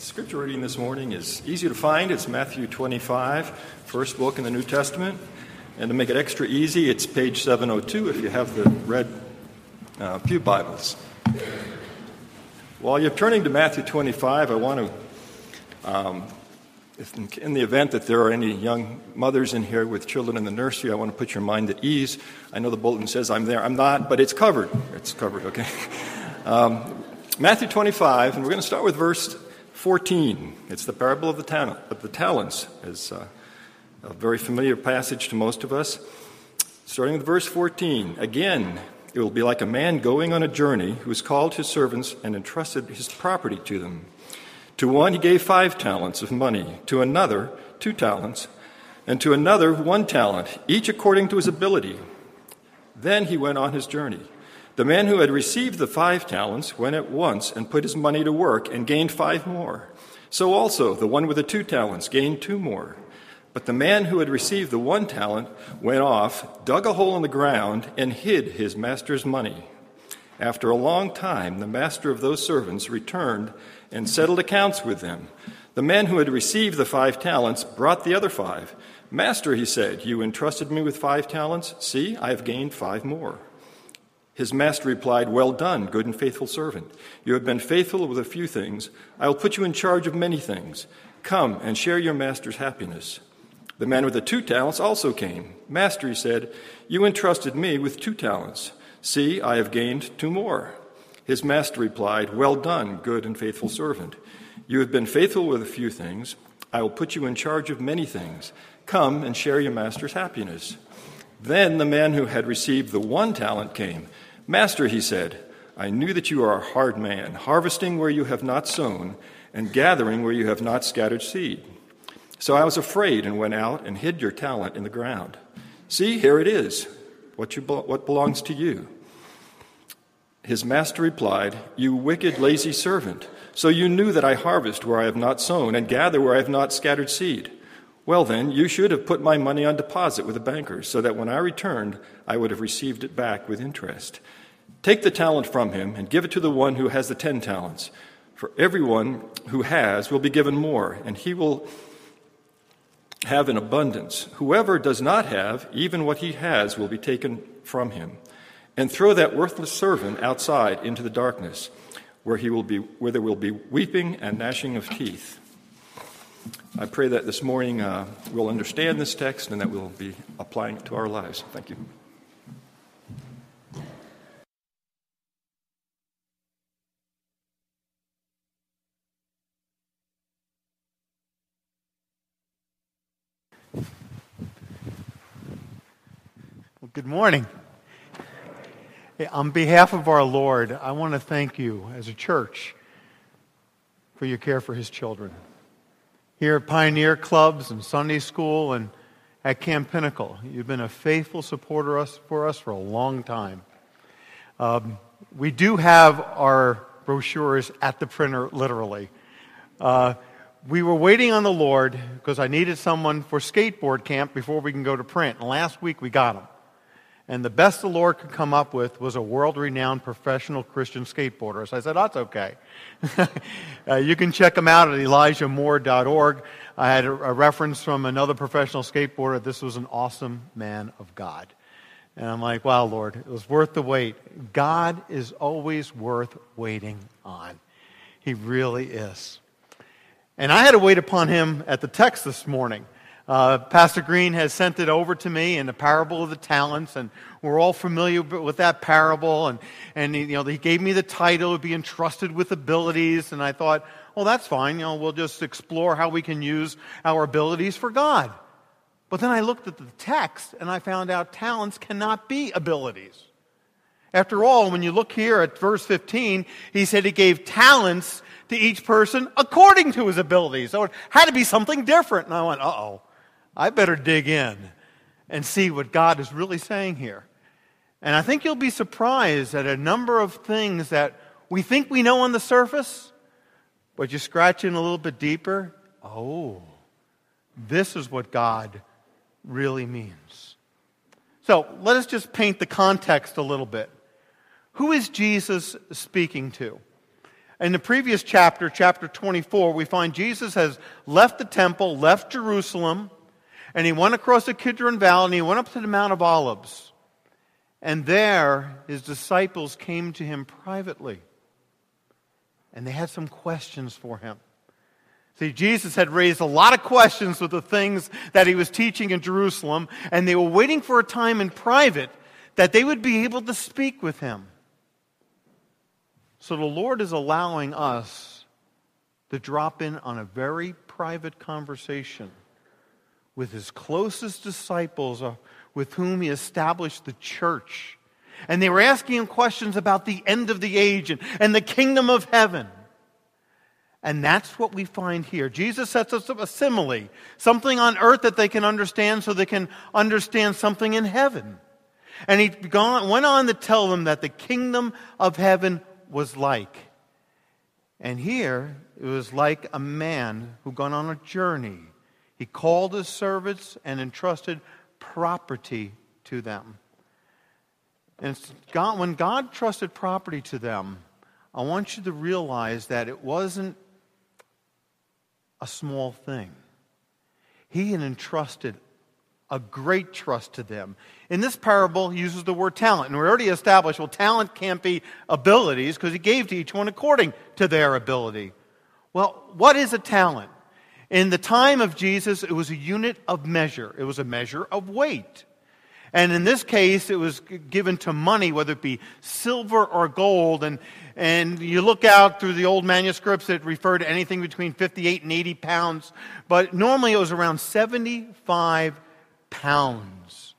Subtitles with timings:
[0.00, 2.10] Scripture reading this morning is easy to find.
[2.10, 3.50] It's Matthew 25,
[3.84, 5.20] first book in the New Testament.
[5.78, 9.06] And to make it extra easy, it's page 702 if you have the red
[10.00, 10.94] uh, Pew Bibles.
[12.78, 14.90] While you're turning to Matthew 25, I want
[15.84, 16.24] to, um,
[17.42, 20.50] in, the event that there are any young mothers in here with children in the
[20.50, 22.16] nursery, I want to put your mind at ease.
[22.54, 23.62] I know the bulletin says I'm there.
[23.62, 24.70] I'm not, but it's covered.
[24.94, 25.66] It's covered, okay?
[26.46, 27.04] Um,
[27.38, 29.36] Matthew 25, and we're going to start with verse
[29.80, 30.56] 14.
[30.68, 33.26] It's the parable of the, talent, of the talents, as uh,
[34.02, 35.98] a very familiar passage to most of us.
[36.84, 38.16] Starting with verse 14.
[38.18, 38.78] Again,
[39.14, 42.14] it will be like a man going on a journey who has called his servants
[42.22, 44.04] and entrusted his property to them.
[44.76, 48.48] To one he gave five talents of money, to another two talents,
[49.06, 51.98] and to another one talent, each according to his ability.
[52.94, 54.20] Then he went on his journey.
[54.80, 58.24] The man who had received the five talents went at once and put his money
[58.24, 59.90] to work and gained five more.
[60.30, 62.96] So also the one with the two talents gained two more.
[63.52, 65.50] But the man who had received the one talent
[65.82, 69.66] went off, dug a hole in the ground, and hid his master's money.
[70.38, 73.52] After a long time, the master of those servants returned
[73.92, 75.28] and settled accounts with them.
[75.74, 78.74] The man who had received the five talents brought the other five.
[79.10, 81.74] Master, he said, you entrusted me with five talents.
[81.80, 83.40] See, I have gained five more.
[84.40, 86.90] His master replied, Well done, good and faithful servant.
[87.26, 88.88] You have been faithful with a few things.
[89.18, 90.86] I will put you in charge of many things.
[91.22, 93.20] Come and share your master's happiness.
[93.76, 95.56] The man with the two talents also came.
[95.68, 96.50] Master, he said,
[96.88, 98.72] You entrusted me with two talents.
[99.02, 100.72] See, I have gained two more.
[101.22, 104.16] His master replied, Well done, good and faithful servant.
[104.66, 106.36] You have been faithful with a few things.
[106.72, 108.54] I will put you in charge of many things.
[108.86, 110.78] Come and share your master's happiness.
[111.42, 114.08] Then the man who had received the one talent came.
[114.50, 115.36] Master, he said,
[115.76, 119.14] I knew that you are a hard man, harvesting where you have not sown,
[119.54, 121.62] and gathering where you have not scattered seed.
[122.40, 125.38] So I was afraid and went out and hid your talent in the ground.
[125.86, 126.88] See, here it is,
[127.36, 128.88] what, you, what belongs to you.
[130.42, 133.28] His master replied, You wicked, lazy servant.
[133.54, 136.38] So you knew that I harvest where I have not sown, and gather where I
[136.38, 137.52] have not scattered seed.
[138.10, 141.14] Well, then, you should have put my money on deposit with the banker so that
[141.14, 144.18] when I returned, I would have received it back with interest.
[144.82, 147.40] Take the talent from him and give it to the one who has the ten
[147.40, 147.92] talents.
[148.34, 151.68] For everyone who has will be given more, and he will
[153.26, 154.26] have an abundance.
[154.38, 158.18] Whoever does not have, even what he has will be taken from him.
[158.76, 161.70] And throw that worthless servant outside into the darkness,
[162.24, 165.38] where, he will be, where there will be weeping and gnashing of teeth.
[166.78, 170.76] I pray that this morning uh, we'll understand this text and that we'll be applying
[170.76, 171.44] it to our lives.
[171.52, 171.76] Thank you.
[186.80, 187.46] Well, Good morning.
[189.30, 192.74] On behalf of our Lord, I want to thank you as a church
[194.16, 195.30] for your care for his children.
[196.40, 198.88] Here at Pioneer Clubs and Sunday School and
[199.44, 203.60] at Camp Pinnacle, you've been a faithful supporter us, for us for a long time.
[204.58, 204.98] Um,
[205.36, 209.10] we do have our brochures at the printer, literally.
[209.78, 210.14] Uh,
[210.66, 214.72] we were waiting on the Lord because I needed someone for skateboard camp before we
[214.72, 215.40] can go to print.
[215.40, 216.48] And last week we got them.
[217.30, 221.04] And the best the Lord could come up with was a world renowned professional Christian
[221.04, 221.68] skateboarder.
[221.68, 222.56] So I said, that's okay.
[223.88, 226.42] uh, you can check him out at elijahmoore.org.
[226.76, 229.40] I had a, a reference from another professional skateboarder.
[229.40, 231.46] This was an awesome man of God.
[232.16, 234.52] And I'm like, wow, Lord, it was worth the wait.
[234.52, 237.60] God is always worth waiting on.
[238.18, 239.38] He really is.
[240.36, 242.84] And I had to wait upon him at the text this morning.
[243.30, 246.96] Uh, Pastor Green has sent it over to me in the parable of the talents,
[246.96, 247.10] and
[247.42, 249.46] we're all familiar with that parable.
[249.46, 249.60] And,
[249.94, 253.52] and you know, he gave me the title, of "Be entrusted with abilities," and I
[253.52, 253.86] thought,
[254.16, 254.80] well, that's fine.
[254.80, 258.32] You know, we'll just explore how we can use our abilities for God.
[259.10, 263.22] But then I looked at the text, and I found out talents cannot be abilities.
[264.12, 268.56] After all, when you look here at verse 15, he said he gave talents to
[268.56, 270.72] each person according to his abilities.
[270.72, 272.26] So it had to be something different.
[272.26, 273.02] And I went, uh oh.
[273.60, 274.56] I better dig in
[275.28, 277.26] and see what God is really saying here.
[278.00, 281.20] And I think you'll be surprised at a number of things that
[281.50, 283.12] we think we know on the surface,
[283.96, 285.74] but you scratch in a little bit deeper.
[286.02, 286.62] Oh,
[287.68, 288.80] this is what God
[289.44, 290.56] really means.
[291.42, 293.90] So let us just paint the context a little bit.
[294.72, 296.80] Who is Jesus speaking to?
[297.60, 303.10] In the previous chapter, chapter 24, we find Jesus has left the temple, left Jerusalem,
[303.74, 306.22] and he went across the Kidron Valley and he went up to the Mount of
[306.22, 306.92] Olives.
[307.82, 311.20] And there, his disciples came to him privately.
[312.72, 314.38] And they had some questions for him.
[315.38, 319.10] See, Jesus had raised a lot of questions with the things that he was teaching
[319.10, 322.10] in Jerusalem, and they were waiting for a time in private
[322.56, 324.46] that they would be able to speak with him.
[326.40, 328.44] So the Lord is allowing us
[329.30, 332.30] to drop in on a very private conversation
[333.40, 335.34] with his closest disciples uh,
[335.72, 337.98] with whom he established the church.
[338.48, 341.62] And they were asking him questions about the end of the age and, and the
[341.62, 342.66] kingdom of heaven.
[344.02, 345.48] And that's what we find here.
[345.48, 347.08] Jesus sets us up a simile,
[347.38, 351.56] something on earth that they can understand so they can understand something in heaven.
[352.28, 356.76] And he gone, went on to tell them that the kingdom of heaven was like.
[358.00, 361.89] And here, it was like a man who gone on a journey
[362.40, 364.62] he called his servants and entrusted
[364.98, 365.92] property
[366.24, 366.78] to them.
[368.18, 368.34] And
[368.72, 371.00] God, when God trusted property to them,
[371.54, 373.76] I want you to realize that it wasn't
[375.60, 376.50] a small thing.
[377.68, 378.76] He had entrusted
[379.50, 380.96] a great trust to them.
[381.28, 383.10] In this parable, he uses the word talent.
[383.10, 386.88] And we already established, well, talent can't be abilities because he gave to each one
[386.88, 388.52] according to their ability.
[389.12, 390.50] Well, what is a talent?
[391.10, 394.64] In the time of Jesus, it was a unit of measure, it was a measure
[394.64, 395.44] of weight.
[396.12, 400.64] And in this case, it was given to money, whether it be silver or gold.
[400.64, 400.80] And,
[401.14, 405.32] and you look out through the old manuscripts that refer to anything between 58 and
[405.32, 406.12] 80 pounds.
[406.48, 409.00] But normally it was around 75
[409.50, 410.54] pounds.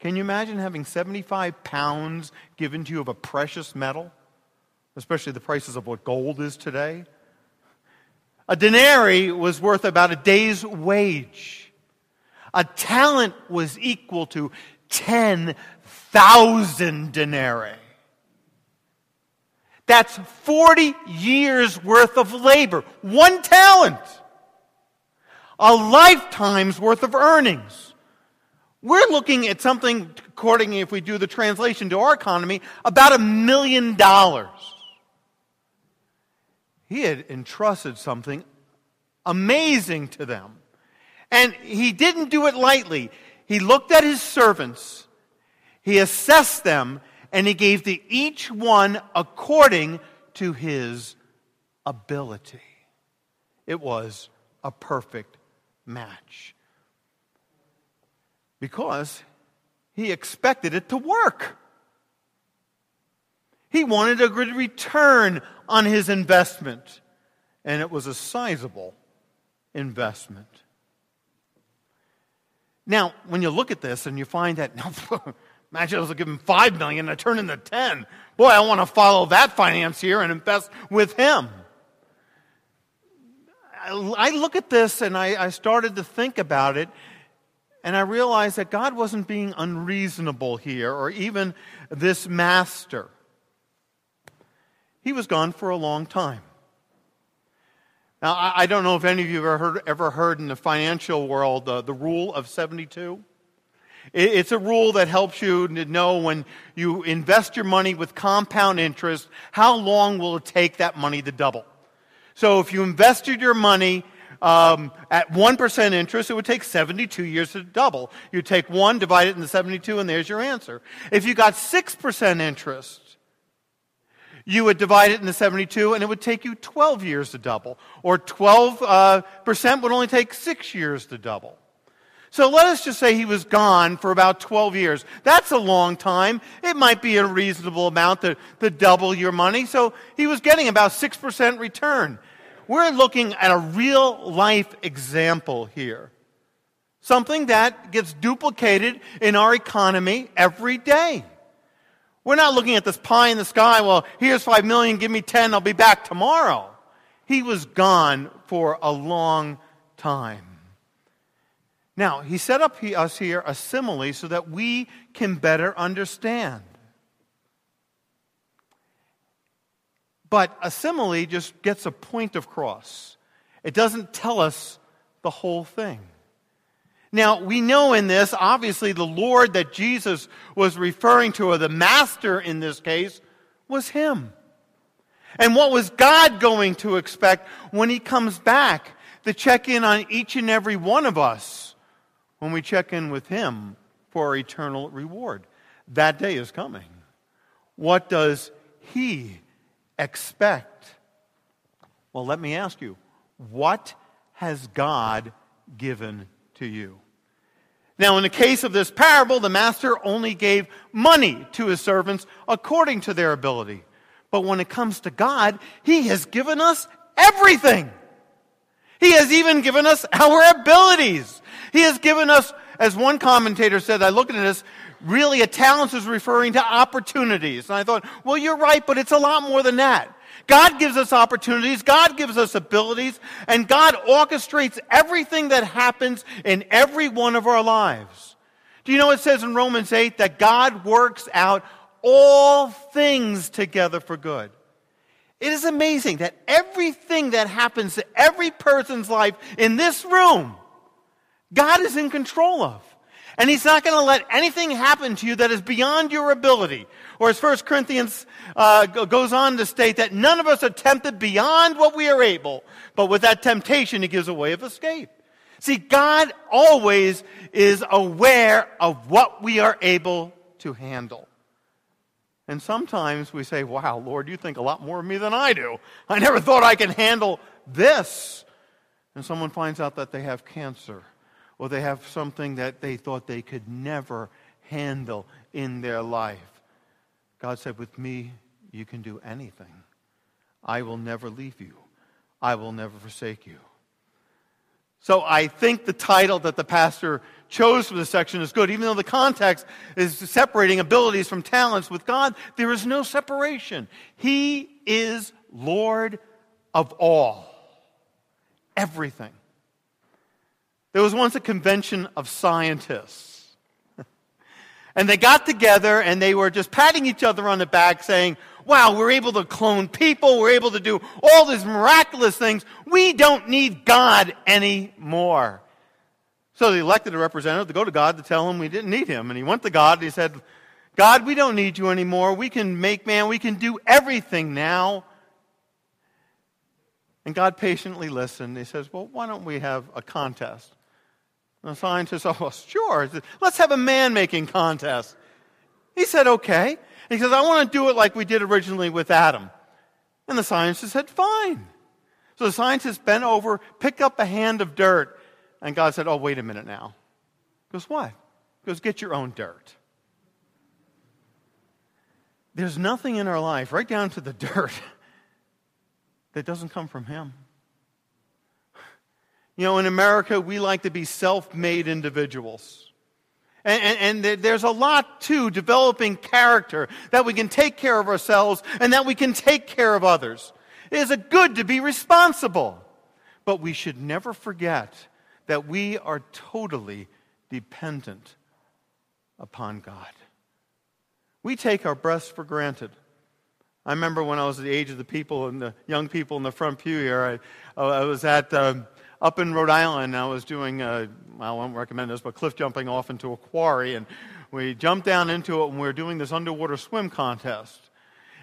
[0.00, 4.12] Can you imagine having 75 pounds given to you of a precious metal?
[4.96, 7.04] Especially the prices of what gold is today.
[8.48, 11.70] A denarii was worth about a day's wage.
[12.54, 14.50] A talent was equal to
[14.88, 17.74] 10,000 denarii.
[19.86, 22.84] That's 40 years worth of labor.
[23.02, 24.00] One talent.
[25.58, 27.92] A lifetime's worth of earnings.
[28.80, 33.18] We're looking at something, according if we do the translation to our economy, about a
[33.18, 34.77] million dollars
[36.88, 38.44] he had entrusted something
[39.26, 40.58] amazing to them.
[41.30, 43.10] And he didn't do it lightly.
[43.46, 45.06] He looked at his servants,
[45.82, 47.00] he assessed them,
[47.32, 50.00] and he gave to each one according
[50.34, 51.14] to his
[51.84, 52.60] ability.
[53.66, 54.28] It was
[54.64, 55.36] a perfect
[55.84, 56.54] match.
[58.60, 59.22] Because
[59.92, 61.56] he expected it to work.
[63.70, 67.00] He wanted a good return on his investment,
[67.64, 68.94] and it was a sizable
[69.74, 70.48] investment.
[72.86, 74.74] Now, when you look at this and you find that,
[75.10, 75.34] now,
[75.70, 78.06] imagine I was given five million and I turn into ten.
[78.36, 81.48] Boy, I want to follow that financier and invest with him.
[83.80, 86.88] I look at this and I, I started to think about it,
[87.84, 91.54] and I realized that God wasn't being unreasonable here, or even
[91.90, 93.10] this master.
[95.08, 96.42] He was gone for a long time.
[98.20, 100.54] Now, I, don't know if any of you have ever heard, ever heard in the
[100.54, 103.24] financial world uh, the rule of 72.
[104.12, 108.14] It, it's a rule that helps you to know when you invest your money with
[108.14, 111.64] compound interest, how long will it take that money to double?
[112.34, 114.04] So if you invested your money
[114.42, 118.10] um, at 1% interest, it would take 72 years to double.
[118.30, 120.82] You take 1, divide it into 72, and there's your answer.
[121.10, 123.07] If you got 6% interest,
[124.48, 127.78] you would divide it into 72 and it would take you 12 years to double.
[128.02, 131.58] Or 12 uh, percent would only take six years to double.
[132.30, 135.04] So let us just say he was gone for about 12 years.
[135.22, 136.40] That's a long time.
[136.62, 139.66] It might be a reasonable amount to, to double your money.
[139.66, 142.18] So he was getting about 6% return.
[142.66, 146.10] We're looking at a real life example here.
[147.02, 151.26] Something that gets duplicated in our economy every day.
[152.28, 155.22] We're not looking at this pie in the sky, well, here's five million, give me
[155.22, 156.68] ten, I'll be back tomorrow.
[157.24, 159.56] He was gone for a long
[159.96, 160.44] time.
[161.96, 166.64] Now, he set up us here a simile so that we can better understand.
[170.28, 173.16] But a simile just gets a point across.
[173.64, 174.78] It doesn't tell us
[175.22, 176.00] the whole thing.
[177.10, 181.68] Now, we know in this, obviously, the Lord that Jesus was referring to, or the
[181.68, 183.20] Master in this case,
[183.66, 184.32] was Him.
[185.38, 188.92] And what was God going to expect when He comes back
[189.24, 191.74] to check in on each and every one of us
[192.40, 193.76] when we check in with Him
[194.10, 195.46] for eternal reward?
[195.88, 196.84] That day is coming.
[197.76, 198.50] What does
[198.94, 199.40] He
[199.98, 200.94] expect?
[202.12, 202.96] Well, let me ask you
[203.50, 203.94] what
[204.34, 205.32] has God
[205.76, 206.26] given
[206.58, 207.00] to you?
[207.98, 212.26] Now, in the case of this parable, the master only gave money to his servants
[212.46, 213.82] according to their ability.
[214.30, 216.86] But when it comes to God, he has given us
[217.16, 217.90] everything.
[219.00, 221.42] He has even given us our abilities.
[221.72, 224.62] He has given us, as one commentator said, I look at this,
[225.00, 227.68] really a talent is referring to opportunities.
[227.68, 230.14] And I thought, well, you're right, but it's a lot more than that.
[230.48, 236.64] God gives us opportunities, God gives us abilities, and God orchestrates everything that happens in
[236.70, 238.34] every one of our lives.
[238.84, 241.64] Do you know it says in Romans 8 that God works out
[242.00, 244.50] all things together for good?
[245.38, 250.56] It is amazing that everything that happens to every person's life in this room,
[251.52, 252.82] God is in control of.
[253.38, 256.86] And He's not going to let anything happen to you that is beyond your ability.
[257.20, 258.26] Or as 1 Corinthians
[258.56, 262.22] uh, goes on to state that none of us are tempted beyond what we are
[262.22, 262.64] able,
[262.96, 265.08] but with that temptation, He gives a way of escape.
[265.60, 271.28] See, God always is aware of what we are able to handle.
[272.48, 275.52] And sometimes we say, Wow, Lord, you think a lot more of me than I
[275.52, 275.78] do.
[276.08, 278.44] I never thought I could handle this.
[279.14, 281.02] And someone finds out that they have cancer
[281.58, 284.30] or they have something that they thought they could never
[284.62, 286.38] handle in their life.
[287.40, 288.32] God said, With me,
[288.70, 289.82] you can do anything.
[290.64, 291.74] I will never leave you,
[292.40, 293.58] I will never forsake you.
[295.00, 298.82] So I think the title that the pastor chose for this section is good, even
[298.82, 299.64] though the context
[299.96, 301.88] is separating abilities from talents.
[301.88, 303.88] With God, there is no separation.
[304.16, 306.18] He is Lord
[306.74, 307.46] of all,
[308.76, 309.30] everything.
[310.98, 313.54] There was once a convention of scientists.
[314.96, 318.36] and they got together and they were just patting each other on the back saying,
[318.64, 320.40] Wow, we're able to clone people.
[320.40, 322.64] We're able to do all these miraculous things.
[322.84, 325.62] We don't need God anymore.
[326.54, 329.06] So they elected a representative to go to God to tell him we didn't need
[329.06, 329.30] him.
[329.30, 330.32] And he went to God and he said,
[330.96, 332.34] God, we don't need you anymore.
[332.34, 333.28] We can make man.
[333.28, 335.04] We can do everything now.
[337.24, 338.58] And God patiently listened.
[338.58, 340.74] He says, Well, why don't we have a contest?
[341.62, 343.10] The scientist, oh, sure.
[343.40, 345.16] Let's have a man making contest.
[345.94, 346.76] He said, okay.
[347.08, 349.50] He says, I want to do it like we did originally with Adam.
[350.28, 351.66] And the scientist said, fine.
[352.36, 355.18] So the scientist bent over, picked up a hand of dirt,
[355.60, 356.94] and God said, oh, wait a minute now.
[357.68, 358.10] He goes, what?
[358.10, 359.74] He goes, get your own dirt.
[362.54, 364.72] There's nothing in our life, right down to the dirt,
[366.34, 367.32] that doesn't come from Him.
[369.58, 372.92] You know, in America, we like to be self made individuals.
[373.64, 378.06] And, and, and, there's a lot to developing character that we can take care of
[378.06, 380.52] ourselves and that we can take care of others.
[380.92, 382.80] It is a good to be responsible.
[383.44, 384.94] But we should never forget
[385.48, 387.08] that we are totally
[387.50, 388.36] dependent
[389.40, 390.12] upon God.
[391.42, 392.92] We take our breaths for granted.
[393.84, 396.44] I remember when I was the age of the people and the young people in
[396.44, 397.40] the front pew here,
[397.76, 398.54] I, I was at.
[398.54, 398.86] Um,
[399.20, 401.06] up in Rhode Island, I was doing, uh,
[401.40, 403.94] a, I won't recommend this, but cliff jumping off into a quarry.
[403.94, 404.06] And
[404.50, 407.80] we jumped down into it and we were doing this underwater swim contest.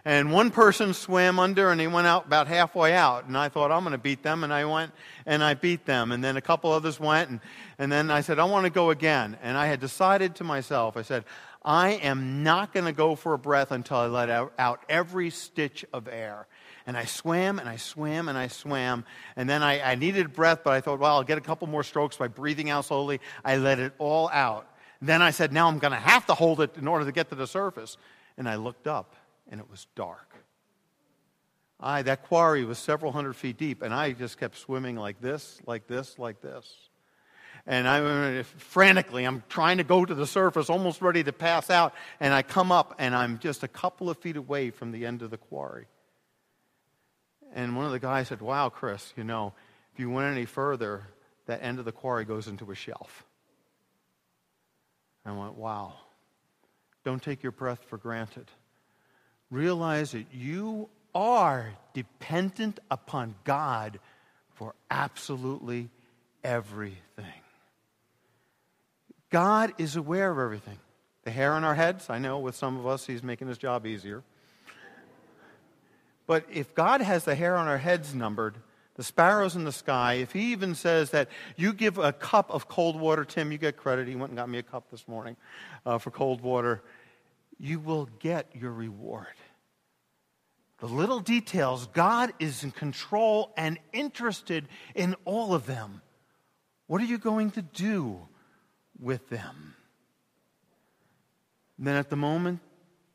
[0.08, 3.26] And one person swam under and he went out about halfway out.
[3.26, 4.44] And I thought, I'm going to beat them.
[4.44, 4.92] And I went
[5.26, 6.12] and I beat them.
[6.12, 7.32] And then a couple others went.
[7.32, 7.40] And,
[7.80, 9.36] and then I said, I want to go again.
[9.42, 11.26] And I had decided to myself, I said,
[11.64, 15.84] I am not going to go for a breath until I let out every stitch
[15.92, 16.46] of air.
[16.88, 19.06] And I swam and I swam and I swam.
[19.36, 21.84] And then I, I needed breath, but I thought, well, I'll get a couple more
[21.84, 23.22] strokes by breathing out slowly.
[23.44, 24.68] I let it all out.
[25.00, 27.12] And then I said, now I'm going to have to hold it in order to
[27.12, 27.98] get to the surface.
[28.38, 29.16] And I looked up
[29.50, 30.36] and it was dark.
[31.80, 35.60] I, that quarry was several hundred feet deep, and I just kept swimming like this,
[35.66, 36.74] like this, like this.
[37.68, 41.94] And I'm frantically, I'm trying to go to the surface, almost ready to pass out,
[42.20, 45.22] and I come up, and I'm just a couple of feet away from the end
[45.22, 45.88] of the quarry.
[47.56, 49.54] And one of the guys said, Wow, Chris, you know,
[49.94, 51.08] if you went any further,
[51.46, 53.24] that end of the quarry goes into a shelf.
[55.26, 55.94] I went, Wow.
[57.06, 58.52] Don't take your breath for granted.
[59.50, 64.00] Realize that you are dependent upon God
[64.56, 65.90] for absolutely
[66.44, 67.00] everything.
[69.30, 70.78] God is aware of everything.
[71.24, 73.86] The hair on our heads, I know with some of us, He's making His job
[73.86, 74.24] easier.
[76.28, 78.56] But if God has the hair on our heads numbered,
[78.96, 82.68] the sparrows in the sky, if he even says that you give a cup of
[82.68, 84.08] cold water, Tim, you get credit.
[84.08, 85.36] He went and got me a cup this morning
[85.86, 86.82] uh, for cold water.
[87.60, 89.28] You will get your reward.
[90.80, 96.02] The little details, God is in control and interested in all of them.
[96.88, 98.20] What are you going to do
[99.00, 99.76] with them?
[101.78, 102.60] And then at the moment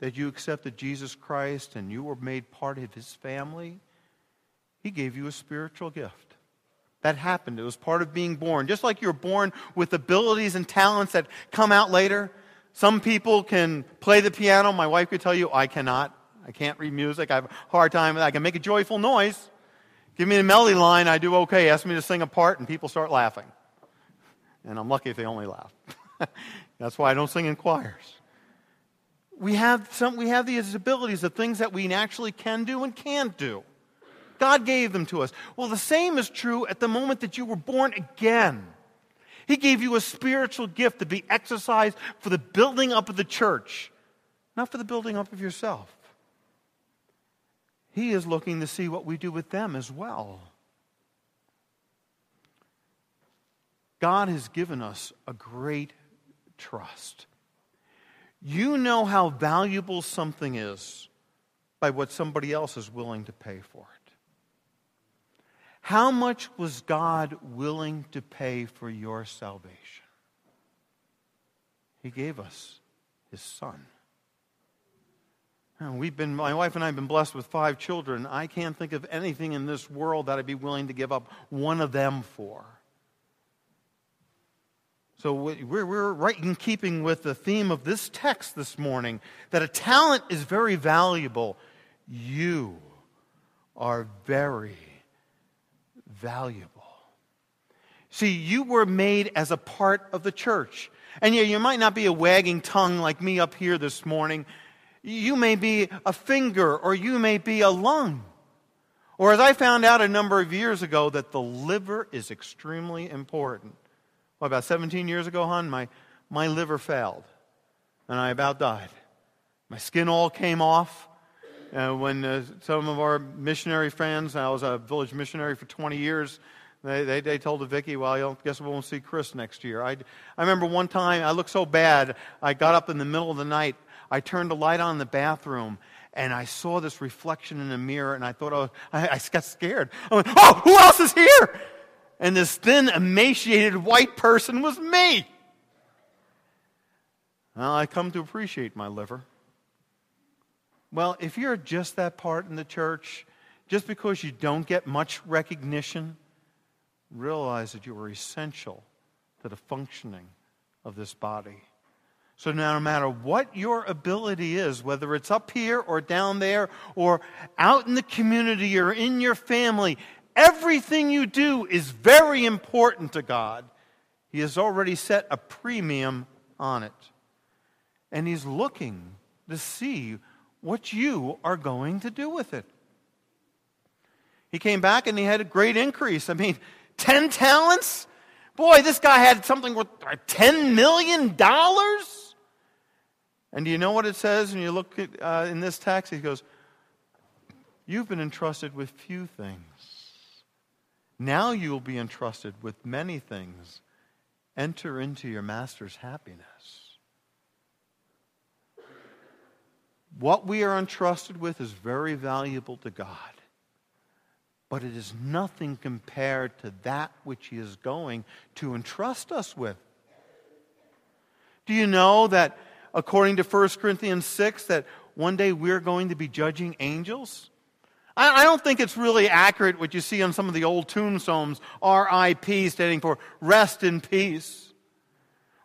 [0.00, 3.78] that you accepted Jesus Christ and you were made part of his family,
[4.82, 6.34] he gave you a spiritual gift.
[7.02, 7.58] That happened.
[7.58, 8.66] It was part of being born.
[8.66, 12.30] Just like you're born with abilities and talents that come out later.
[12.72, 14.72] Some people can play the piano.
[14.72, 16.16] My wife could tell you, I cannot.
[16.46, 17.30] I can't read music.
[17.30, 18.16] I have a hard time.
[18.16, 19.50] I can make a joyful noise.
[20.16, 21.70] Give me a melody line, I do okay.
[21.70, 23.46] Ask me to sing a part, and people start laughing.
[24.64, 25.72] And I'm lucky if they only laugh.
[26.78, 28.19] That's why I don't sing in choirs.
[29.40, 32.94] We have, some, we have these abilities, the things that we naturally can do and
[32.94, 33.64] can't do.
[34.38, 35.32] God gave them to us.
[35.56, 38.66] Well, the same is true at the moment that you were born again.
[39.46, 43.24] He gave you a spiritual gift to be exercised for the building up of the
[43.24, 43.90] church,
[44.58, 45.90] not for the building up of yourself.
[47.92, 50.40] He is looking to see what we do with them as well.
[54.00, 55.94] God has given us a great
[56.58, 57.24] trust.
[58.42, 61.08] You know how valuable something is
[61.78, 64.12] by what somebody else is willing to pay for it.
[65.82, 69.76] How much was God willing to pay for your salvation?
[72.02, 72.80] He gave us
[73.30, 73.86] His Son.
[75.80, 78.26] We've been, my wife and I have been blessed with five children.
[78.26, 81.32] I can't think of anything in this world that I'd be willing to give up
[81.48, 82.66] one of them for.
[85.20, 89.60] So we're, we're right in keeping with the theme of this text this morning that
[89.60, 91.58] a talent is very valuable.
[92.08, 92.78] You
[93.76, 94.78] are very
[96.22, 96.70] valuable.
[98.08, 100.90] See, you were made as a part of the church.
[101.20, 104.46] And yeah, you might not be a wagging tongue like me up here this morning.
[105.02, 108.24] You may be a finger or you may be a lung.
[109.18, 113.10] Or as I found out a number of years ago, that the liver is extremely
[113.10, 113.76] important.
[114.40, 115.86] Well, about 17 years ago, hon, my,
[116.30, 117.24] my liver failed
[118.08, 118.88] and I about died.
[119.68, 121.08] My skin all came off.
[121.72, 125.96] Uh, when uh, some of our missionary friends, I was a village missionary for 20
[125.96, 126.40] years,
[126.82, 129.82] they, they, they told Vicky, well, I guess we won't see Chris next year.
[129.82, 129.98] I,
[130.36, 133.36] I remember one time, I looked so bad, I got up in the middle of
[133.36, 133.76] the night
[134.10, 135.78] I turned the light on in the bathroom
[136.12, 139.44] and I saw this reflection in the mirror and I thought, oh, I, I got
[139.44, 139.90] scared.
[140.10, 141.60] I went, oh, who else is here?
[142.20, 145.26] And this thin, emaciated white person was me.
[147.56, 149.24] Well, I come to appreciate my liver.
[150.92, 153.26] Well, if you're just that part in the church,
[153.68, 156.16] just because you don't get much recognition,
[157.10, 158.84] realize that you are essential
[159.42, 160.28] to the functioning
[160.84, 161.56] of this body.
[162.36, 166.70] So, now, no matter what your ability is, whether it's up here or down there
[166.94, 167.20] or
[167.58, 169.98] out in the community or in your family,
[170.36, 173.64] everything you do is very important to God.
[174.30, 176.26] He has already set a premium
[176.58, 176.92] on it.
[178.12, 179.16] And He's looking
[179.48, 180.18] to see
[180.60, 182.64] what you are going to do with it.
[184.52, 186.28] He came back and he had a great increase.
[186.28, 186.56] I mean,
[186.96, 188.06] 10 talents?
[188.56, 191.34] Boy, this guy had something worth $10 million?
[193.52, 196.12] And do you know what it says when you look at, uh, in this text?
[196.12, 196.42] He goes,
[197.86, 199.69] You've been entrusted with few things.
[201.20, 203.82] Now you will be entrusted with many things.
[204.56, 206.96] Enter into your master's happiness.
[210.18, 213.06] What we are entrusted with is very valuable to God,
[214.68, 218.24] but it is nothing compared to that which He is going
[218.56, 219.76] to entrust us with.
[221.66, 222.58] Do you know that?
[222.94, 227.49] according to 1 Corinthians 6, that one day we're going to be judging angels?
[228.28, 231.60] I, don't think it's really accurate what you see on some of the old tombstones,
[231.82, 234.72] RIP standing for rest in peace.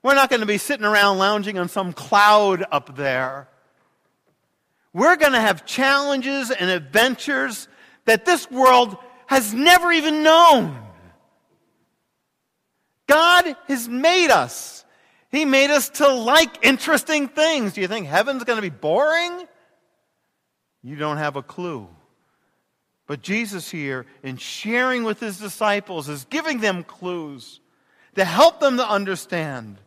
[0.04, 3.50] We're not going to be sitting around lounging on some cloud up there.
[4.94, 7.68] We're going to have challenges and adventures
[8.06, 10.80] that this world has never even known.
[13.08, 14.76] God has made us
[15.36, 17.74] he made us to like interesting things.
[17.74, 19.46] Do you think heaven's going to be boring?
[20.82, 21.89] You don't have a clue.
[23.08, 27.60] But Jesus here, in sharing with his disciples, is giving them clues
[28.15, 29.78] to help them to understand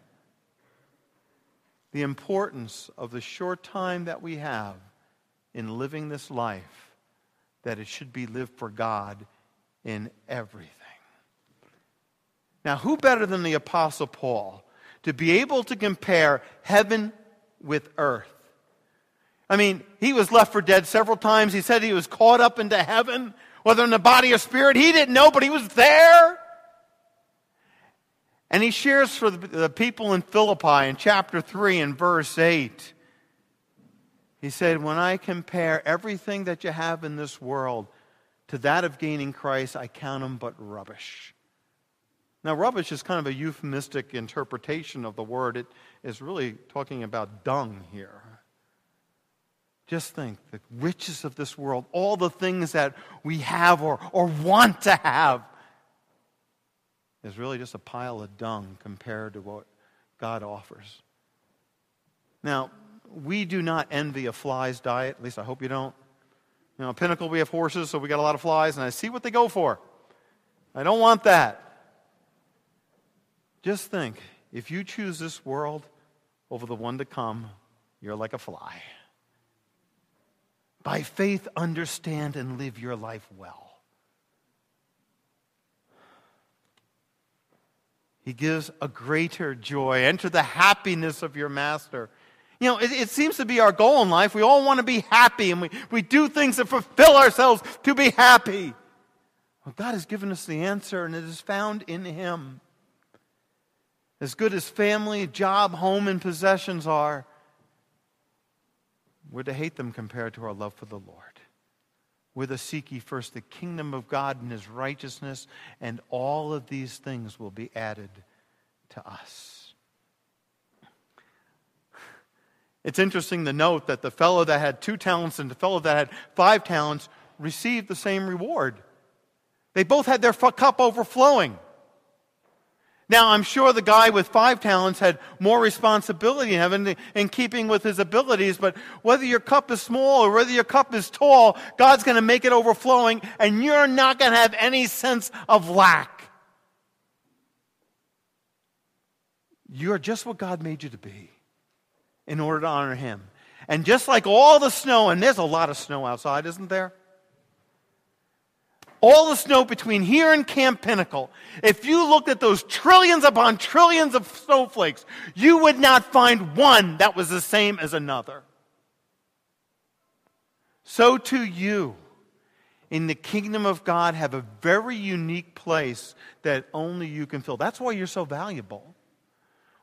[1.93, 4.77] the importance of the short time that we have
[5.55, 6.93] in living this life
[7.63, 9.27] that it should be lived for God
[9.85, 10.73] in everything.
[12.65, 14.63] Now, who better than the Apostle Paul
[15.03, 17.13] to be able to compare heaven
[17.63, 18.33] with earth?
[19.51, 21.53] I mean, he was left for dead several times.
[21.53, 23.33] He said he was caught up into heaven,
[23.63, 24.77] whether in the body or spirit.
[24.77, 26.39] He didn't know, but he was there.
[28.51, 32.95] And he shares for the people in Philippi in chapter 3 and verse 8.
[34.41, 37.89] He said, When I compare everything that you have in this world
[38.49, 41.35] to that of gaining Christ, I count them but rubbish.
[42.45, 45.57] Now, rubbish is kind of a euphemistic interpretation of the word.
[45.57, 45.67] It
[46.03, 48.23] is really talking about dung here.
[49.89, 54.27] Just think the riches of this world, all the things that we have or, or
[54.27, 55.43] want to have,
[57.25, 59.65] is really just a pile of dung compared to what
[60.21, 61.03] God offers.
[62.43, 62.71] Now,
[63.25, 65.95] we do not envy a fly's diet, at least I hope you don't.
[66.79, 68.91] You know, Pinnacle, we have horses, so we got a lot of flies, and I
[68.91, 69.81] see what they go for.
[70.75, 71.65] I don't want that.
[73.63, 74.21] Just think
[74.53, 75.83] if you choose this world
[76.51, 77.51] over the one to come,
[78.03, 78.83] you're like a fly.
[80.89, 83.79] By faith, understand and live your life well.
[88.25, 90.05] He gives a greater joy.
[90.05, 92.09] Enter the happiness of your master.
[92.59, 94.35] You know, it, it, seems to be our goal in life.
[94.35, 97.95] We all want to be happy and we, we do things that fulfill ourselves to
[97.95, 98.73] be happy.
[99.67, 102.63] Well, God has given us the answer, and it is found in Him.
[104.23, 107.27] As good as family, job, home, and possessions are,
[109.31, 111.41] we're to hate them compared to our love for the Lord.
[112.35, 115.47] We're to seek ye first the kingdom of God and his righteousness,
[115.81, 118.11] and all of these things will be added
[118.91, 119.75] to us.
[122.85, 125.97] It's interesting to note that the fellow that had two talents and the fellow that
[125.97, 128.77] had five talents received the same reward.
[129.75, 131.59] They both had their cup overflowing.
[133.11, 137.67] Now, I'm sure the guy with five talents had more responsibility in heaven in keeping
[137.67, 141.57] with his abilities, but whether your cup is small or whether your cup is tall,
[141.79, 145.71] God's going to make it overflowing, and you're not going to have any sense of
[145.71, 146.31] lack.
[149.71, 151.31] You're just what God made you to be
[152.27, 153.23] in order to honor Him.
[153.69, 156.93] And just like all the snow, and there's a lot of snow outside, isn't there?
[159.01, 161.31] All the snow between here and Camp Pinnacle,
[161.63, 166.97] if you looked at those trillions upon trillions of snowflakes, you would not find one
[166.99, 168.43] that was the same as another.
[170.85, 171.97] So too you,
[172.91, 177.57] in the kingdom of God, have a very unique place that only you can fill.
[177.57, 178.95] That's why you're so valuable.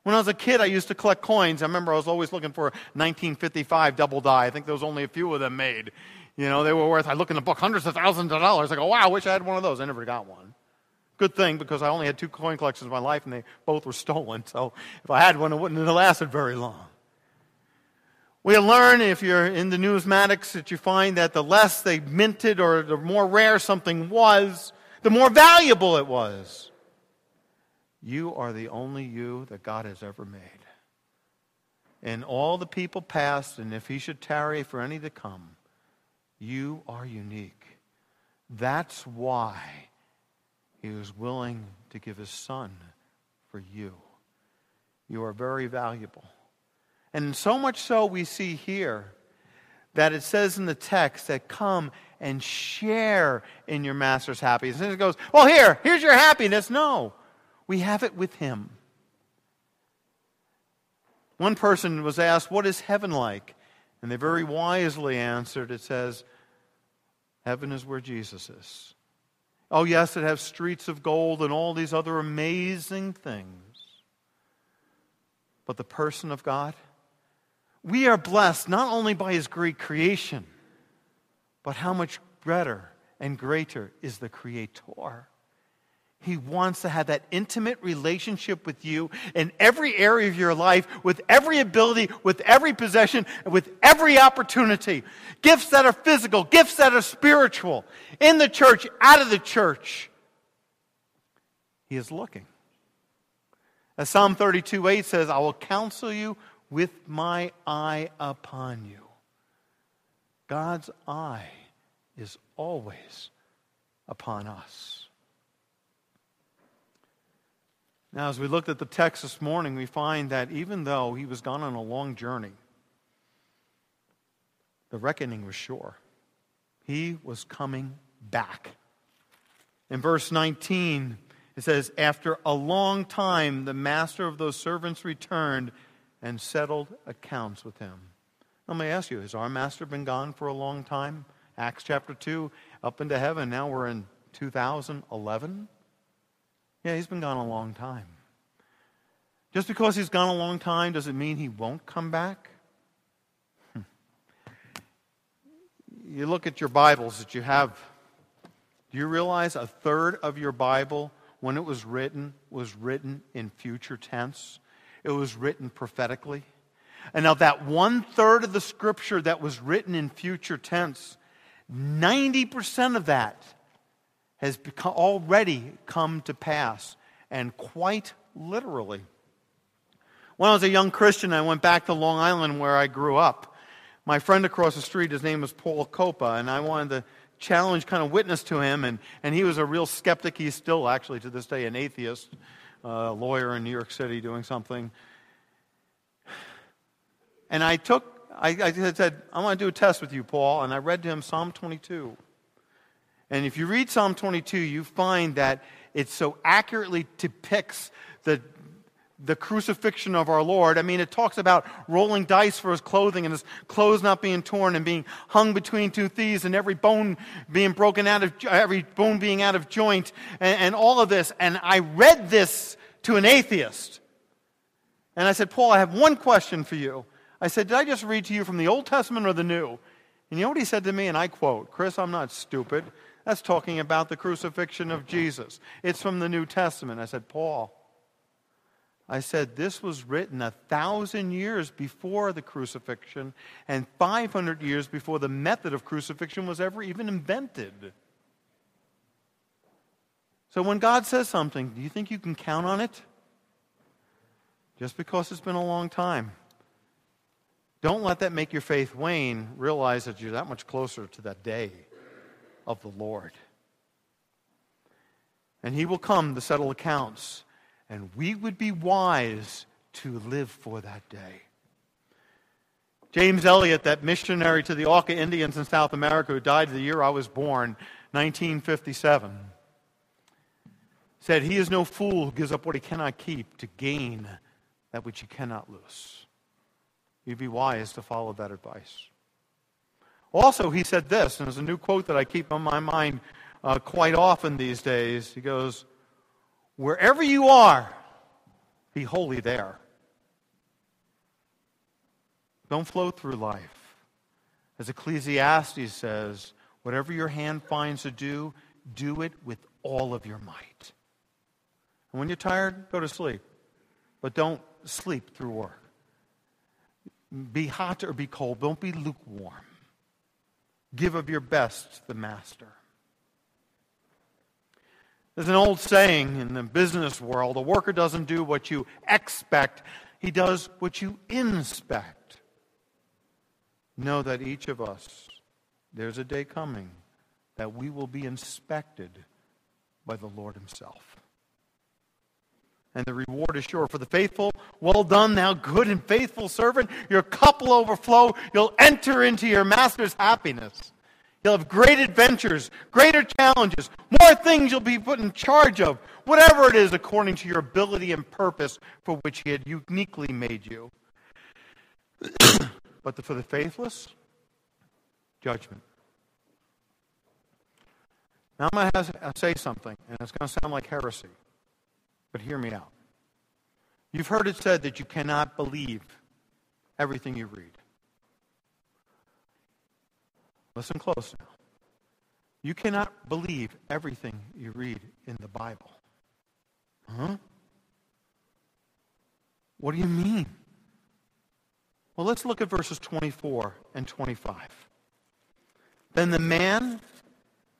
[0.04, 1.64] When I was a kid, I used to collect coins.
[1.64, 4.46] I remember I was always looking for a 1955 double die.
[4.46, 5.92] I think there was only a few of them made.
[6.38, 8.72] You know, they were worth, I look in the book, hundreds of thousands of dollars.
[8.72, 9.80] I go, wow, I wish I had one of those.
[9.80, 10.54] I never got one.
[11.18, 13.86] Good thing because I only had two coin collections in my life and they both
[13.86, 14.46] were stolen.
[14.46, 16.88] So if I had one, it wouldn't have lasted very long.
[18.44, 22.60] We learn if you're in the numismatics that you find that the less they minted
[22.60, 26.70] or the more rare something was, the more valuable it was.
[28.04, 30.42] You are the only you that God has ever made.
[32.04, 35.56] And all the people past, and if he should tarry for any to come,
[36.40, 37.66] you are unique.
[38.50, 39.60] That's why
[40.82, 42.72] he was willing to give his son
[43.52, 43.94] for you.
[45.10, 46.24] You are very valuable.
[47.14, 49.14] And so much so, we see here
[49.94, 54.82] that it says in the text that come and share in your master's happiness.
[54.82, 56.70] And it goes, well, here, here's your happiness.
[56.70, 57.14] No,
[57.68, 58.70] we have it with him.
[61.38, 63.56] One person was asked, What is heaven like?
[64.02, 66.24] And they very wisely answered, It says,
[67.46, 68.94] Heaven is where Jesus is.
[69.72, 73.78] Oh, yes, it has streets of gold and all these other amazing things.
[75.66, 76.76] But the person of God,
[77.84, 80.46] we are blessed not only by his great creation,
[81.64, 85.28] but how much better and greater is the Creator.
[86.26, 90.88] He wants to have that intimate relationship with you in every area of your life,
[91.04, 95.04] with every ability, with every possession, with every opportunity.
[95.44, 97.86] Gifts that are physical, gifts that are spiritual,
[98.20, 100.10] in the church, out of the church.
[101.90, 102.48] He is looking.
[103.96, 106.38] As Psalm 32 8 says, I will counsel you
[106.72, 109.06] with my eye upon you.
[110.48, 111.52] God's eye
[112.18, 113.30] is always
[114.08, 115.05] upon us.
[118.16, 121.26] Now, as we looked at the text this morning, we find that even though he
[121.26, 122.54] was gone on a long journey,
[124.90, 125.98] the reckoning was sure.
[126.86, 128.72] He was coming back.
[129.90, 131.18] In verse 19,
[131.58, 135.74] it says, After a long time, the master of those servants returned
[136.22, 138.00] and settled accounts with him.
[138.66, 141.26] Let me ask you, has our master been gone for a long time?
[141.58, 142.50] Acts chapter 2,
[142.82, 143.50] up into heaven.
[143.50, 145.68] Now we're in 2011.
[146.86, 148.06] Yeah, he's been gone a long time.
[149.56, 152.52] Just because he's gone a long time doesn't mean he won't come back.
[153.74, 153.82] Hmm.
[156.08, 157.76] You look at your Bibles that you have.
[158.92, 163.50] Do you realize a third of your Bible, when it was written, was written in
[163.50, 164.60] future tense?
[165.04, 166.44] It was written prophetically.
[167.16, 171.18] And now, that one third of the scripture that was written in future tense,
[171.74, 173.55] 90% of that
[174.38, 176.96] has become, already come to pass,
[177.32, 179.02] and quite literally.
[180.38, 183.16] When I was a young Christian, I went back to Long Island where I grew
[183.16, 183.56] up.
[184.06, 187.04] My friend across the street, his name was Paul Copa, and I wanted to
[187.40, 190.38] challenge, kind of witness to him, and, and he was a real skeptic.
[190.38, 192.30] He's still, actually, to this day, an atheist,
[192.84, 194.92] a lawyer in New York City doing something.
[197.50, 200.64] And I took, I, I said, I want to do a test with you, Paul,
[200.64, 202.18] and I read to him Psalm 22.
[203.30, 207.90] And if you read Psalm 22, you find that it so accurately depicts
[208.24, 208.42] the,
[209.24, 210.78] the crucifixion of our Lord.
[210.78, 214.44] I mean, it talks about rolling dice for his clothing and his clothes not being
[214.44, 217.18] torn and being hung between two thieves and every bone
[217.52, 221.32] being broken out of, every bone being out of joint and, and all of this.
[221.40, 224.02] And I read this to an atheist.
[225.16, 227.06] And I said, Paul, I have one question for you.
[227.40, 229.80] I said, Did I just read to you from the Old Testament or the New?
[230.30, 231.08] And you know what he said to me?
[231.08, 232.84] And I quote, Chris, I'm not stupid.
[233.26, 235.60] That's talking about the crucifixion of Jesus.
[235.82, 237.02] It's from the New Testament.
[237.02, 237.76] I said, Paul,
[239.10, 243.34] I said, this was written a thousand years before the crucifixion
[243.68, 247.94] and 500 years before the method of crucifixion was ever even invented.
[250.52, 253.02] So when God says something, do you think you can count on it?
[254.78, 256.32] Just because it's been a long time.
[257.82, 259.50] Don't let that make your faith wane.
[259.58, 261.72] Realize that you're that much closer to that day
[262.66, 263.34] of the Lord.
[265.64, 267.44] And he will come to settle accounts,
[267.90, 271.42] and we would be wise to live for that day.
[273.12, 277.02] James Elliot, that missionary to the Auca Indians in South America who died the year
[277.02, 277.78] I was born,
[278.12, 279.32] 1957,
[281.22, 284.28] said, He is no fool who gives up what he cannot keep to gain
[284.92, 286.26] that which he cannot lose.
[287.26, 289.08] You'd be wise to follow that advice.
[290.36, 293.22] Also, he said this, and it's a new quote that I keep on my mind
[293.64, 295.34] uh, quite often these days.
[295.34, 295.86] He goes,
[296.76, 297.90] Wherever you are,
[298.94, 299.80] be holy there.
[302.70, 303.96] Don't float through life.
[304.78, 306.52] As Ecclesiastes says,
[306.84, 308.54] whatever your hand finds to do,
[308.94, 310.92] do it with all of your might.
[312.12, 313.40] And when you're tired, go to sleep.
[314.22, 315.82] But don't sleep through work.
[317.54, 318.60] Be hot or be cold.
[318.60, 319.64] Don't be lukewarm.
[320.96, 322.68] Give of your best to the master.
[325.36, 329.84] There's an old saying in the business world a worker doesn't do what you expect,
[330.20, 332.38] he does what you inspect.
[333.98, 335.28] Know that each of us,
[335.94, 336.92] there's a day coming
[337.58, 339.26] that we will be inspected
[340.06, 341.15] by the Lord Himself.
[342.96, 343.88] And the reward is sure.
[343.88, 346.90] For the faithful, well done, thou good and faithful servant.
[347.10, 348.34] Your cup will overflow.
[348.54, 350.94] You'll enter into your master's happiness.
[351.44, 356.68] You'll have great adventures, greater challenges, more things you'll be put in charge of, whatever
[356.68, 360.90] it is according to your ability and purpose for which He had uniquely made you.
[363.04, 364.08] but for the faithless,
[365.40, 365.84] judgment.
[368.60, 371.28] Now I'm going to say something, and it's going to sound like heresy,
[372.36, 372.92] but hear me out.
[374.12, 376.02] You've heard it said that you cannot believe
[377.00, 377.72] everything you read.
[380.76, 381.48] Listen close now.
[382.62, 385.90] You cannot believe everything you read in the Bible.
[387.10, 387.38] Huh?
[389.80, 390.48] What do you mean?
[392.18, 394.58] Well, let's look at verses 24 and 25.
[396.14, 397.00] Then the man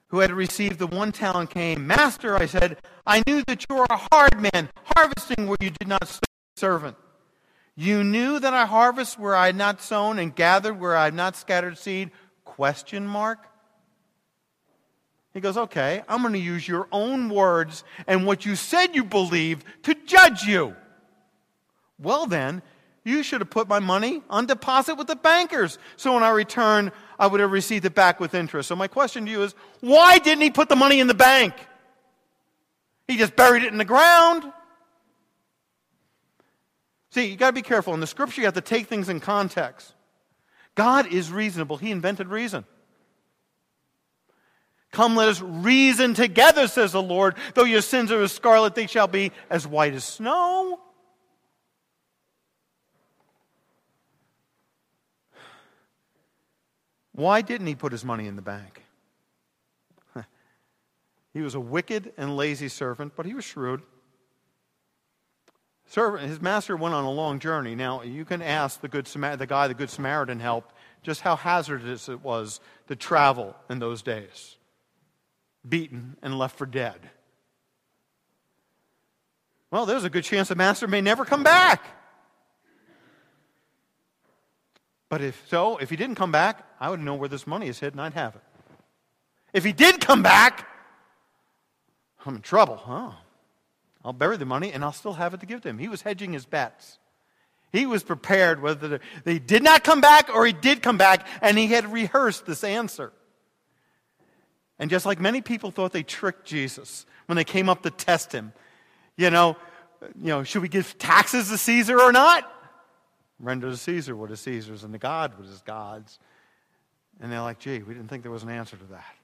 [0.08, 1.88] who had received the one talent came.
[1.88, 5.88] Master, I said, I knew that you are a hard man, harvesting where you did
[5.88, 6.20] not sow,
[6.56, 6.96] servant.
[7.76, 11.14] You knew that I harvest where I had not sown and gathered where I had
[11.14, 12.12] not scattered seed.
[12.46, 13.40] Question mark?
[15.34, 19.04] He goes, okay, I'm going to use your own words and what you said you
[19.04, 20.76] believe to judge you.
[22.00, 22.62] Well, then,
[23.04, 25.78] you should have put my money on deposit with the bankers.
[25.98, 28.68] So when I return, I would have received it back with interest.
[28.68, 31.54] So my question to you is why didn't he put the money in the bank?
[33.08, 34.52] He just buried it in the ground.
[37.12, 37.94] See, you got to be careful.
[37.94, 39.94] In the scripture, you have to take things in context.
[40.76, 42.66] God is reasonable, He invented reason.
[44.92, 47.36] Come, let us reason together, says the Lord.
[47.54, 50.80] Though your sins are as scarlet, they shall be as white as snow.
[57.16, 58.84] Why didn't he put his money in the bank?
[61.34, 63.82] he was a wicked and lazy servant, but he was shrewd.
[65.88, 67.74] Servant, his master went on a long journey.
[67.74, 72.10] Now, you can ask the, good, the guy the Good Samaritan helped just how hazardous
[72.10, 74.58] it was to travel in those days.
[75.68, 77.00] Beaten and left for dead.
[79.72, 81.82] Well, there's a good chance the master may never come back.
[85.16, 87.80] But if so, if he didn't come back, I would know where this money is
[87.80, 88.02] hidden.
[88.02, 88.42] I'd have it.
[89.54, 90.68] If he did come back,
[92.26, 92.76] I'm in trouble.
[92.76, 93.12] Huh?
[94.04, 95.78] I'll bury the money and I'll still have it to give to him.
[95.78, 97.00] He was hedging his bets.
[97.72, 101.58] He was prepared whether they did not come back or he did come back, and
[101.58, 103.14] he had rehearsed this answer.
[104.80, 108.34] And just like many people thought they tricked Jesus when they came up to test
[108.34, 108.52] him,
[109.16, 109.56] you know,
[110.22, 112.52] you know, should we give taxes to Caesar or not?
[113.40, 116.20] Render to Caesar what is Caesar's and to God what is God's.
[117.20, 119.16] And they're like, gee, we didn't think there was an answer to that.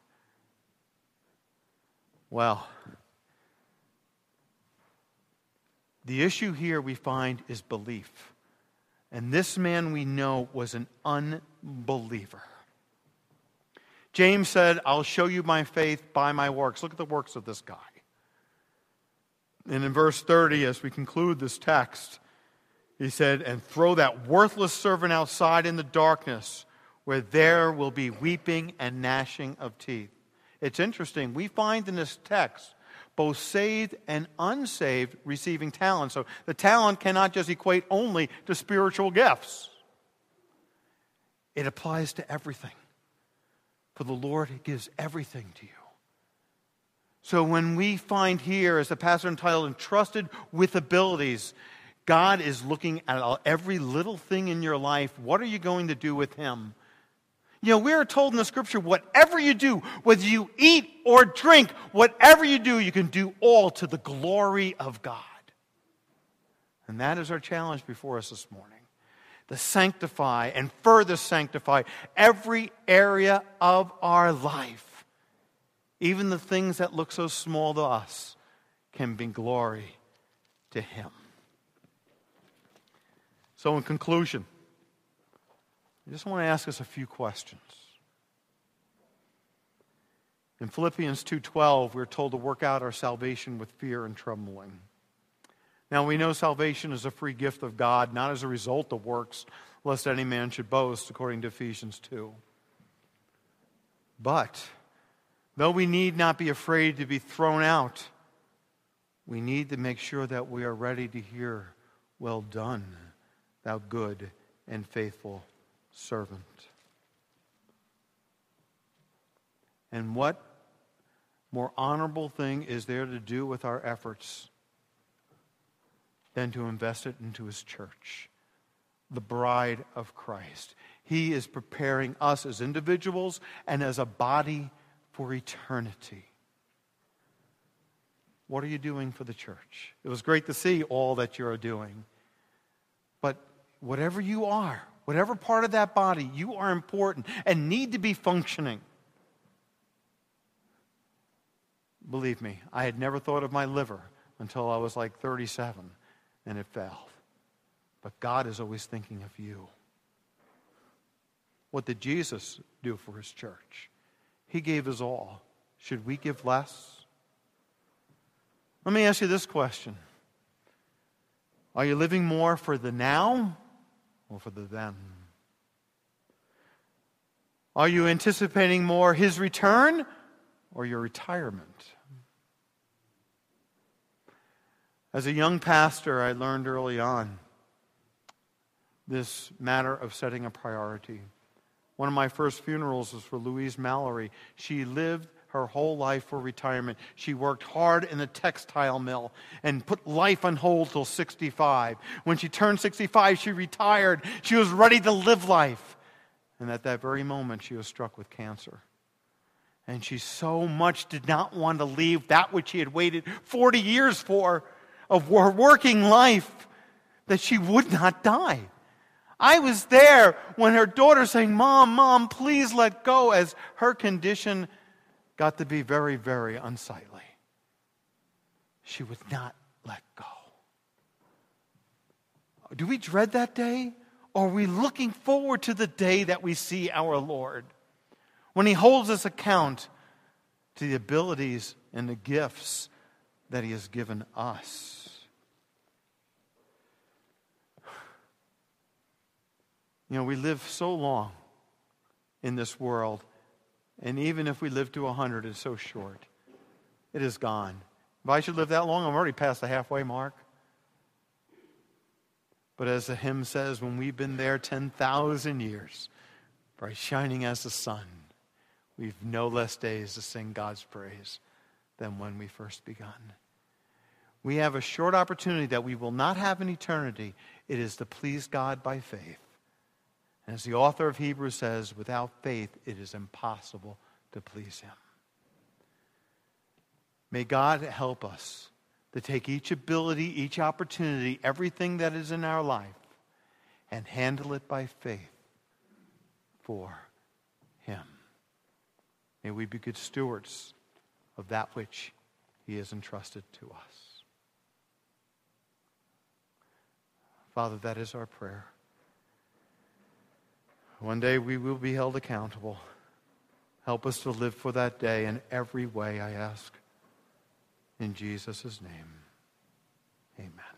[2.30, 2.66] Well,
[6.06, 8.34] the issue here we find is belief.
[9.12, 12.42] And this man we know was an unbeliever.
[14.14, 16.82] James said, I'll show you my faith by my works.
[16.84, 17.76] Look at the works of this guy.
[19.70, 22.21] And in verse 30, as we conclude this text,
[23.02, 26.66] he said, And throw that worthless servant outside in the darkness,
[27.04, 30.12] where there will be weeping and gnashing of teeth.
[30.62, 31.34] It's interesting.
[31.34, 32.76] We find in this text
[33.16, 36.12] both saved and unsaved receiving talent.
[36.12, 39.70] So the talent cannot just equate only to spiritual gifts,
[41.56, 42.72] it applies to everything.
[43.96, 45.72] For the Lord gives everything to you.
[47.24, 51.54] So when we find here, as the pastor entitled, entrusted with abilities,
[52.06, 55.18] God is looking at every little thing in your life.
[55.20, 56.74] What are you going to do with Him?
[57.64, 61.26] You know, we are told in the scripture whatever you do, whether you eat or
[61.26, 65.20] drink, whatever you do, you can do all to the glory of God.
[66.88, 68.80] And that is our challenge before us this morning
[69.48, 71.84] to sanctify and further sanctify
[72.18, 75.06] every area of our life.
[76.00, 78.36] Even the things that look so small to us
[78.92, 79.98] can bring glory
[80.72, 81.12] to Him.
[83.62, 84.44] So, in conclusion,
[86.08, 87.62] I just want to ask us a few questions.
[90.60, 94.80] In Philippians 2:12, we're told to work out our salvation with fear and trembling.
[95.92, 99.06] Now we know salvation is a free gift of God, not as a result of
[99.06, 99.46] works,
[99.84, 102.34] lest any man should boast, according to Ephesians 2.
[104.20, 104.72] But
[105.56, 108.10] though we need not be afraid to be thrown out,
[109.28, 111.76] we need to make sure that we are ready to hear,
[112.18, 113.11] Well done
[113.64, 114.32] thou good
[114.68, 115.44] and faithful
[115.92, 116.42] servant.
[119.92, 120.42] And what
[121.52, 124.50] more honorable thing is there to do with our efforts
[126.34, 128.30] than to invest it into his church,
[129.10, 130.76] the bride of Christ?
[131.04, 134.70] He is preparing us as individuals and as a body
[135.12, 136.24] for eternity.
[138.48, 139.94] What are you doing for the church?
[140.04, 142.06] It was great to see all that you're doing.
[143.22, 143.38] But
[143.82, 148.14] whatever you are, whatever part of that body, you are important and need to be
[148.14, 148.80] functioning.
[152.10, 154.02] Believe me, I had never thought of my liver
[154.40, 155.92] until I was like 37
[156.46, 156.96] and it failed.
[158.02, 159.68] But God is always thinking of you.
[161.72, 163.90] What did Jesus do for his church?
[164.48, 165.42] He gave his all.
[165.78, 167.06] Should we give less?
[168.84, 169.96] Let me ask you this question
[171.76, 173.58] Are you living more for the now
[174.32, 174.96] or for the then?
[177.76, 180.06] Are you anticipating more his return
[180.74, 181.86] or your retirement?
[185.14, 187.40] As a young pastor, I learned early on
[189.08, 191.22] this matter of setting a priority.
[191.98, 194.32] One of my first funerals was for Louise Mallory.
[194.56, 196.98] She lived her whole life for retirement.
[197.16, 199.32] She worked hard in the textile mill
[199.64, 201.98] and put life on hold till 65.
[202.24, 204.22] When she turned 65, she retired.
[204.42, 205.98] She was ready to live life.
[206.60, 208.82] And at that very moment, she was struck with cancer.
[209.88, 213.80] And she so much did not want to leave that which she had waited 40
[213.80, 214.64] years for
[215.10, 216.68] of her working life
[217.28, 218.62] that she would not die.
[219.40, 224.68] I was there when her daughter saying, Mom, Mom, please let go, as her condition
[225.38, 227.22] got to be very, very unsightly.
[228.84, 229.56] She would not
[229.86, 230.26] let go.
[232.76, 233.94] Do we dread that day?
[234.34, 237.66] Or are we looking forward to the day that we see our Lord?
[238.54, 239.90] When He holds us account
[240.76, 242.90] to the abilities and the gifts
[243.50, 245.10] that He has given us.
[250.10, 251.32] You know, we live so long
[252.44, 253.24] in this world,
[254.02, 256.26] and even if we live to 100, it's so short.
[257.14, 257.82] It is gone.
[258.24, 260.34] If I should live that long, I'm already past the halfway mark.
[262.78, 266.10] But as the hymn says, when we've been there 10,000 years,
[266.78, 268.06] bright shining as the sun,
[268.98, 271.40] we've no less days to sing God's praise
[271.98, 273.34] than when we first begun.
[274.44, 277.36] We have a short opportunity that we will not have in eternity.
[277.68, 279.38] It is to please God by faith.
[280.48, 283.98] As the author of Hebrews says, without faith, it is impossible
[284.32, 284.92] to please Him.
[287.30, 288.70] May God help us
[289.14, 292.88] to take each ability, each opportunity, everything that is in our life,
[293.90, 295.20] and handle it by faith
[296.62, 296.98] for
[297.84, 298.04] Him.
[299.44, 300.74] May we be good stewards
[301.38, 302.14] of that which
[302.66, 304.24] He has entrusted to us.
[307.54, 308.66] Father, that is our prayer.
[311.02, 312.78] One day we will be held accountable.
[313.86, 316.72] Help us to live for that day in every way, I ask.
[318.00, 319.14] In Jesus' name,
[320.40, 320.71] amen.